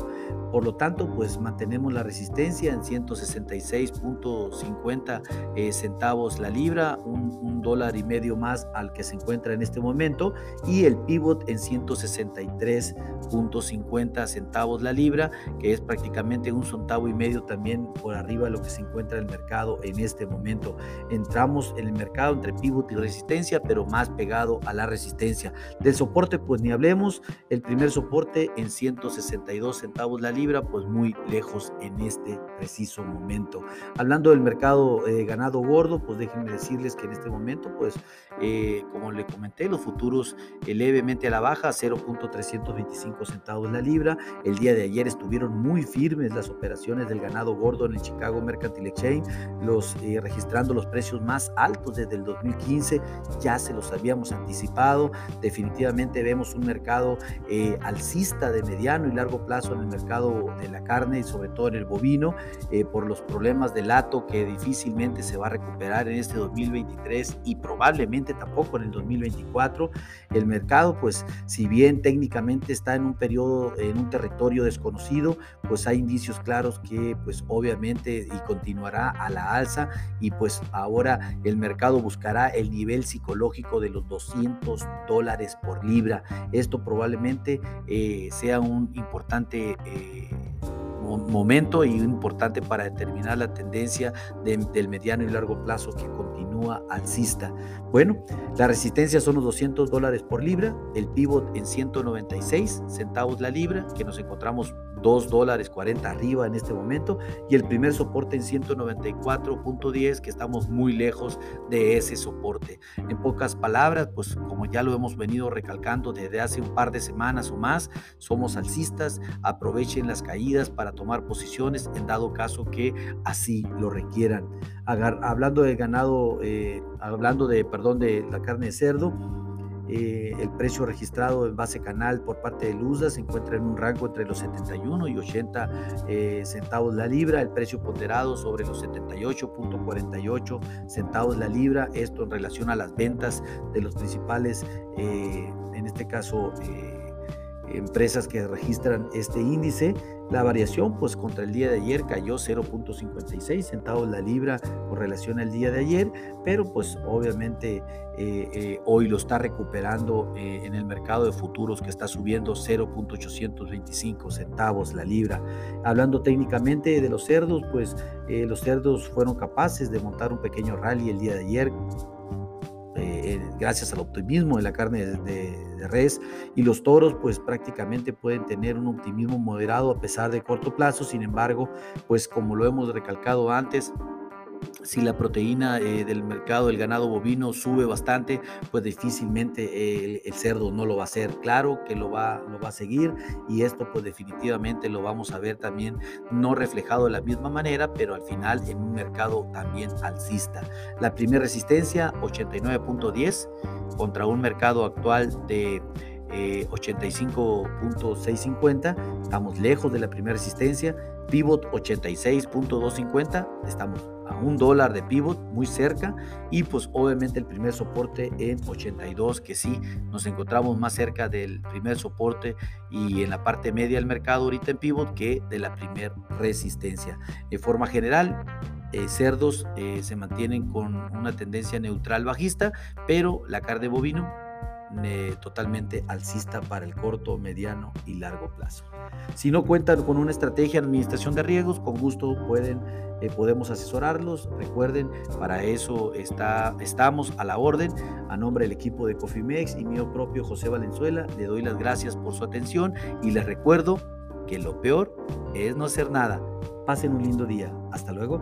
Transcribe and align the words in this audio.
Por 0.52 0.64
lo 0.64 0.74
tanto, 0.74 1.08
pues 1.14 1.38
mantenemos 1.38 1.92
la 1.92 2.02
resistencia 2.02 2.72
en 2.72 2.80
166.50 2.80 5.22
eh, 5.56 5.72
centavos 5.72 6.38
la 6.38 6.48
libra, 6.50 6.96
un, 7.04 7.36
un, 7.42 7.60
dólar 7.60 7.96
y 7.96 8.02
medio 8.02 8.36
más 8.36 8.66
al 8.74 8.90
que 8.92 9.02
se 9.02 9.16
encuentra 9.16 9.52
en 9.52 9.60
este 9.62 9.80
momento, 9.80 10.32
y 10.66 10.84
el 10.84 10.96
pivot 10.96 11.46
en 11.48 11.58
163.50 11.58 14.26
centavos 14.26 14.82
la 14.82 14.92
libra, 14.92 15.30
que 15.58 15.72
es 15.72 15.80
prácticamente 15.80 16.52
un 16.52 16.62
centavo 16.64 17.08
y 17.08 17.14
medio 17.14 17.42
también 17.42 17.92
por 17.94 18.14
arriba 18.14 18.44
de 18.44 18.50
lo 18.52 18.62
que 18.62 18.70
se 18.70 18.80
encuentra 18.80 19.18
el 19.18 19.26
mercado 19.26 19.80
en 19.82 19.98
este 20.00 20.26
momento. 20.26 20.76
Entramos 21.10 21.74
en 21.76 21.88
el 21.88 21.92
mercado 21.92 22.34
entre 22.34 22.52
pivot 22.54 22.92
y 22.92 22.94
resistencia 22.94 23.60
pero 23.62 23.84
más 23.86 24.08
pegado 24.10 24.60
a 24.66 24.72
la 24.72 24.86
resistencia. 24.86 25.52
Del 25.80 25.94
soporte, 25.94 26.38
pues 26.38 26.60
ni 26.60 26.70
hablemos. 26.70 27.22
El 27.50 27.62
primer 27.62 27.90
soporte 27.90 28.48
en 28.56 28.70
162 28.70 29.78
centavos 29.78 30.20
la 30.20 30.30
libra, 30.30 30.62
pues 30.62 30.86
muy 30.86 31.16
lejos 31.28 31.72
en 31.80 31.98
este 32.00 32.38
preciso 32.56 33.02
momento. 33.02 33.64
Hablando 33.98 34.30
del 34.30 34.38
mercado 34.38 35.04
eh, 35.08 35.24
ganado 35.24 35.58
gordo, 35.58 36.00
pues 36.00 36.16
déjenme 36.20 36.52
decirles 36.52 36.94
que 36.94 37.06
en 37.06 37.12
este 37.12 37.28
momento, 37.28 37.76
pues 37.76 37.94
eh, 38.40 38.84
como 38.92 39.10
le 39.10 39.26
comenté, 39.26 39.68
los 39.68 39.80
futuros 39.80 40.36
eh, 40.64 40.76
levemente 40.76 41.26
a 41.26 41.30
la 41.30 41.40
baja, 41.40 41.70
0.325 41.70 43.26
centavos 43.26 43.72
la 43.72 43.80
libra. 43.80 44.16
El 44.44 44.56
día 44.56 44.72
de 44.72 44.84
ayer 44.84 45.08
estuvieron 45.08 45.58
muy 45.60 45.82
firmes 45.82 46.32
las 46.32 46.48
operaciones 46.48 47.08
del 47.08 47.18
ganado 47.18 47.56
gordo 47.56 47.86
en 47.86 47.94
el 47.94 48.00
Chicago 48.00 48.40
Mercantile 48.40 48.90
Exchange, 48.90 49.26
los, 49.60 49.96
registrando 50.22 50.72
los 50.72 50.86
precios 50.86 51.20
más 51.20 51.50
altos 51.56 51.96
desde 51.96 52.14
el 52.14 52.22
2015 52.22 53.00
ya 53.40 53.58
se 53.58 53.74
los 53.74 53.90
habíamos 53.90 54.30
anticipado. 54.30 55.10
Definitivamente 55.40 56.22
vemos 56.22 56.54
un 56.54 56.64
mercado 56.64 57.18
eh, 57.48 57.78
alcista 57.82 58.50
de 58.52 58.62
mediano 58.62 59.08
y 59.08 59.12
largo 59.12 59.44
plazo 59.46 59.74
en 59.74 59.80
el 59.80 59.86
mercado 59.86 60.54
de 60.60 60.68
la 60.68 60.84
carne 60.84 61.20
y 61.20 61.22
sobre 61.22 61.48
todo 61.48 61.68
en 61.68 61.74
el 61.74 61.84
bovino 61.84 62.34
eh, 62.70 62.84
por 62.84 63.06
los 63.06 63.22
problemas 63.22 63.74
del 63.74 63.88
lato 63.88 64.26
que 64.26 64.44
difícilmente 64.44 65.22
se 65.22 65.36
va 65.36 65.46
a 65.46 65.50
recuperar 65.50 66.08
en 66.08 66.16
este 66.16 66.34
2023 66.34 67.38
y 67.44 67.56
probablemente 67.56 68.34
tampoco 68.34 68.76
en 68.76 68.84
el 68.84 68.90
2024. 68.90 69.90
El 70.32 70.46
mercado, 70.46 70.98
pues 71.00 71.24
si 71.46 71.66
bien 71.66 72.02
técnicamente 72.02 72.72
está 72.72 72.94
en 72.94 73.04
un 73.04 73.14
periodo, 73.14 73.74
en 73.78 73.98
un 73.98 74.10
territorio 74.10 74.64
desconocido, 74.64 75.38
pues 75.68 75.86
hay 75.86 75.98
indicios 75.98 76.38
claros 76.40 76.80
que 76.80 77.16
pues 77.24 77.44
obviamente 77.48 78.28
y 78.32 78.38
continuará 78.46 79.10
a 79.10 79.30
la 79.30 79.54
alza 79.54 79.88
y 80.20 80.30
pues 80.30 80.62
ahora 80.72 81.36
el 81.44 81.56
mercado 81.56 82.00
buscará 82.00 82.48
el 82.48 82.70
nivel 82.70 83.04
psicológico 83.04 83.80
de 83.80 83.90
los 83.90 84.06
200 84.08 84.86
dólares 85.08 85.56
por 85.62 85.84
libra. 85.84 86.22
Esto 86.52 86.82
probablemente 86.82 87.29
eh, 87.86 88.28
sea 88.32 88.60
un 88.60 88.90
importante... 88.94 89.76
Eh, 89.86 90.28
momento 91.18 91.84
y 91.84 91.90
importante 91.90 92.62
para 92.62 92.84
determinar 92.84 93.38
la 93.38 93.52
tendencia 93.52 94.12
del 94.44 94.88
mediano 94.88 95.24
y 95.24 95.28
largo 95.28 95.62
plazo 95.64 95.92
que 95.92 96.06
continúa 96.10 96.82
alcista. 96.90 97.52
Bueno, 97.90 98.24
la 98.56 98.66
resistencia 98.66 99.20
son 99.20 99.36
los 99.36 99.44
200 99.44 99.90
dólares 99.90 100.22
por 100.22 100.42
libra, 100.42 100.76
el 100.94 101.08
pivot 101.08 101.56
en 101.56 101.66
196 101.66 102.82
centavos 102.88 103.40
la 103.40 103.50
libra, 103.50 103.86
que 103.96 104.04
nos 104.04 104.18
encontramos 104.18 104.74
2 105.02 105.30
dólares 105.30 105.70
40 105.70 106.10
arriba 106.10 106.46
en 106.46 106.54
este 106.54 106.74
momento 106.74 107.18
y 107.48 107.54
el 107.54 107.64
primer 107.64 107.92
soporte 107.94 108.36
en 108.36 108.42
194.10 108.42 110.20
que 110.20 110.30
estamos 110.30 110.68
muy 110.68 110.92
lejos 110.92 111.38
de 111.70 111.96
ese 111.96 112.16
soporte. 112.16 112.80
En 112.96 113.18
pocas 113.20 113.56
palabras, 113.56 114.08
pues 114.14 114.34
como 114.34 114.66
ya 114.66 114.82
lo 114.82 114.94
hemos 114.94 115.16
venido 115.16 115.50
recalcando 115.50 116.12
desde 116.12 116.40
hace 116.40 116.60
un 116.60 116.74
par 116.74 116.90
de 116.90 117.00
semanas 117.00 117.50
o 117.50 117.56
más, 117.56 117.90
somos 118.18 118.56
alcistas, 118.56 119.20
aprovechen 119.42 120.06
las 120.06 120.22
caídas 120.22 120.70
para 120.70 120.92
tomar 121.00 121.24
posiciones 121.24 121.88
en 121.96 122.06
dado 122.06 122.34
caso 122.34 122.66
que 122.66 122.94
así 123.24 123.66
lo 123.80 123.88
requieran. 123.88 124.46
Hablando 124.84 125.62
del 125.62 125.76
ganado, 125.76 126.40
eh, 126.42 126.82
hablando 127.00 127.46
de, 127.46 127.64
perdón, 127.64 127.98
de 127.98 128.22
la 128.30 128.42
carne 128.42 128.66
de 128.66 128.72
cerdo, 128.72 129.14
eh, 129.88 130.32
el 130.38 130.50
precio 130.50 130.84
registrado 130.84 131.46
en 131.46 131.56
base 131.56 131.80
canal 131.80 132.20
por 132.20 132.42
parte 132.42 132.66
de 132.66 132.74
Lusa 132.74 133.08
se 133.08 133.20
encuentra 133.20 133.56
en 133.56 133.62
un 133.62 133.78
rango 133.78 134.06
entre 134.06 134.26
los 134.26 134.38
71 134.38 135.08
y 135.08 135.16
80 135.16 136.04
eh, 136.06 136.42
centavos 136.44 136.94
la 136.94 137.06
libra, 137.06 137.40
el 137.40 137.48
precio 137.48 137.82
ponderado 137.82 138.36
sobre 138.36 138.66
los 138.66 138.84
78.48 138.84 140.60
centavos 140.86 141.38
la 141.38 141.48
libra, 141.48 141.88
esto 141.94 142.24
en 142.24 142.30
relación 142.30 142.68
a 142.68 142.76
las 142.76 142.94
ventas 142.94 143.42
de 143.72 143.80
los 143.80 143.94
principales, 143.94 144.66
en 144.98 145.86
este 145.86 146.06
caso, 146.06 146.52
empresas 147.72 148.28
que 148.28 148.46
registran 148.46 149.08
este 149.14 149.40
índice. 149.40 149.94
La 150.30 150.44
variación, 150.44 150.96
pues 150.98 151.16
contra 151.16 151.42
el 151.42 151.52
día 151.52 151.70
de 151.70 151.80
ayer 151.80 152.02
cayó 152.06 152.36
0.56 152.36 153.62
centavos 153.62 154.08
la 154.08 154.20
libra 154.20 154.60
con 154.88 154.96
relación 154.96 155.40
al 155.40 155.50
día 155.50 155.72
de 155.72 155.80
ayer, 155.80 156.12
pero 156.44 156.72
pues 156.72 156.96
obviamente 157.04 157.82
eh, 158.16 158.48
eh, 158.52 158.80
hoy 158.84 159.08
lo 159.08 159.16
está 159.16 159.38
recuperando 159.38 160.32
eh, 160.36 160.60
en 160.64 160.74
el 160.74 160.84
mercado 160.84 161.24
de 161.24 161.32
futuros 161.32 161.82
que 161.82 161.90
está 161.90 162.06
subiendo 162.06 162.54
0.825 162.54 164.30
centavos 164.30 164.94
la 164.94 165.04
libra. 165.04 165.42
Hablando 165.84 166.22
técnicamente 166.22 167.00
de 167.00 167.08
los 167.08 167.24
cerdos, 167.24 167.62
pues 167.72 167.96
los 168.28 168.60
cerdos 168.60 169.08
fueron 169.08 169.34
capaces 169.34 169.90
de 169.90 169.98
montar 169.98 170.32
un 170.32 170.40
pequeño 170.40 170.76
rally 170.76 171.10
el 171.10 171.18
día 171.18 171.34
de 171.34 171.40
ayer 171.40 171.72
gracias 173.58 173.92
al 173.92 174.00
optimismo 174.00 174.56
de 174.56 174.62
la 174.62 174.72
carne 174.72 175.06
de, 175.06 175.69
res 175.88 176.20
y 176.54 176.62
los 176.62 176.82
toros 176.82 177.14
pues 177.20 177.38
prácticamente 177.38 178.12
pueden 178.12 178.46
tener 178.46 178.76
un 178.76 178.88
optimismo 178.88 179.38
moderado 179.38 179.90
a 179.90 180.00
pesar 180.00 180.30
de 180.30 180.42
corto 180.42 180.74
plazo, 180.74 181.04
sin 181.04 181.22
embargo 181.22 181.68
pues 182.06 182.28
como 182.28 182.56
lo 182.56 182.66
hemos 182.66 182.92
recalcado 182.92 183.50
antes, 183.50 183.92
si 184.82 185.00
la 185.00 185.16
proteína 185.16 185.78
eh, 185.78 186.04
del 186.04 186.22
mercado 186.22 186.68
del 186.68 186.78
ganado 186.78 187.08
bovino 187.08 187.52
sube 187.52 187.84
bastante, 187.84 188.40
pues 188.70 188.84
difícilmente 188.84 190.24
el, 190.24 190.32
cerdo 190.32 190.70
no 190.70 190.86
lo 190.86 190.96
va 190.96 191.02
a 191.02 191.04
hacer. 191.04 191.30
Claro 191.40 191.80
que 191.86 191.96
lo 191.96 192.10
va, 192.10 192.42
lo 192.48 192.58
va 192.58 192.68
a 192.68 192.72
seguir 192.72 193.12
y 193.48 193.62
esto 193.62 193.90
pues 193.92 194.04
definitivamente 194.04 194.88
lo 194.88 195.02
vamos 195.02 195.32
a 195.32 195.38
ver 195.38 195.56
también 195.56 195.98
no 196.30 196.54
reflejado 196.54 197.04
de 197.04 197.10
la 197.10 197.20
misma 197.20 197.50
manera, 197.50 197.92
pero 197.92 198.14
al 198.14 198.22
final 198.22 198.62
en 198.68 198.78
un 198.78 198.92
mercado 198.92 199.48
también 199.52 199.90
alcista. 200.02 200.62
La 201.00 201.14
primera 201.14 201.42
resistencia 201.42 202.12
89.10 202.22 203.96
contra 203.96 204.26
un 204.26 204.40
mercado 204.40 204.84
actual 204.84 205.46
de 205.46 205.82
85.650, 206.30 208.90
eh, 208.90 208.96
estamos 209.22 209.58
lejos 209.58 209.92
de 209.92 209.98
la 209.98 210.08
primera 210.08 210.34
resistencia, 210.34 210.94
pivot 211.30 211.70
86.250, 211.72 213.48
estamos 213.66 214.00
a 214.28 214.36
un 214.36 214.56
dólar 214.56 214.92
de 214.92 215.02
pivot 215.02 215.38
muy 215.52 215.66
cerca 215.66 216.14
y 216.50 216.62
pues 216.62 216.88
obviamente 216.92 217.38
el 217.38 217.46
primer 217.46 217.72
soporte 217.72 218.30
en 218.38 218.60
82 218.66 219.40
que 219.40 219.54
sí 219.54 219.80
nos 220.10 220.26
encontramos 220.26 220.78
más 220.78 220.92
cerca 220.92 221.28
del 221.28 221.60
primer 221.62 221.98
soporte 221.98 222.56
y 222.90 223.22
en 223.22 223.30
la 223.30 223.42
parte 223.42 223.72
media 223.72 223.98
del 223.98 224.06
mercado 224.06 224.44
ahorita 224.44 224.72
en 224.72 224.78
pivot 224.78 225.14
que 225.14 225.42
de 225.50 225.58
la 225.58 225.74
primera 225.74 226.14
resistencia. 226.38 227.18
De 227.50 227.58
forma 227.58 227.86
general, 227.86 228.44
eh, 228.92 229.08
cerdos 229.08 229.66
eh, 229.76 230.00
se 230.02 230.16
mantienen 230.16 230.68
con 230.68 230.94
una 230.94 231.32
tendencia 231.32 231.78
neutral 231.78 232.24
bajista, 232.24 232.72
pero 233.06 233.42
la 233.48 233.60
carne 233.60 233.82
de 233.82 233.88
bovino 233.88 234.39
totalmente 235.40 236.04
alcista 236.08 236.60
para 236.60 236.84
el 236.84 236.94
corto, 236.94 237.38
mediano 237.38 237.92
y 238.06 238.14
largo 238.14 238.50
plazo. 238.56 238.84
Si 239.34 239.50
no 239.50 239.64
cuentan 239.64 240.02
con 240.02 240.16
una 240.16 240.30
estrategia 240.30 240.80
de 240.80 240.86
administración 240.86 241.34
de 241.34 241.42
riesgos, 241.42 241.80
con 241.80 241.96
gusto 241.96 242.36
pueden, 242.46 242.80
eh, 243.20 243.30
podemos 243.34 243.70
asesorarlos. 243.70 244.48
Recuerden, 244.58 245.10
para 245.38 245.62
eso 245.62 246.12
está, 246.14 246.74
estamos 246.80 247.32
a 247.38 247.44
la 247.44 247.58
orden. 247.58 247.92
A 248.28 248.36
nombre 248.36 248.64
del 248.64 248.72
equipo 248.72 249.06
de 249.06 249.16
Cofimex 249.16 249.76
y 249.76 249.84
mío 249.84 250.12
propio 250.12 250.44
José 250.44 250.68
Valenzuela, 250.68 251.26
le 251.36 251.46
doy 251.46 251.62
las 251.62 251.76
gracias 251.76 252.16
por 252.16 252.34
su 252.34 252.44
atención 252.44 252.94
y 253.22 253.30
les 253.30 253.44
recuerdo 253.44 253.98
que 254.46 254.58
lo 254.58 254.80
peor 254.80 255.16
es 255.54 255.76
no 255.76 255.84
hacer 255.84 256.10
nada. 256.10 256.40
Pasen 256.86 257.14
un 257.14 257.22
lindo 257.22 257.46
día. 257.46 257.72
Hasta 257.92 258.12
luego. 258.12 258.40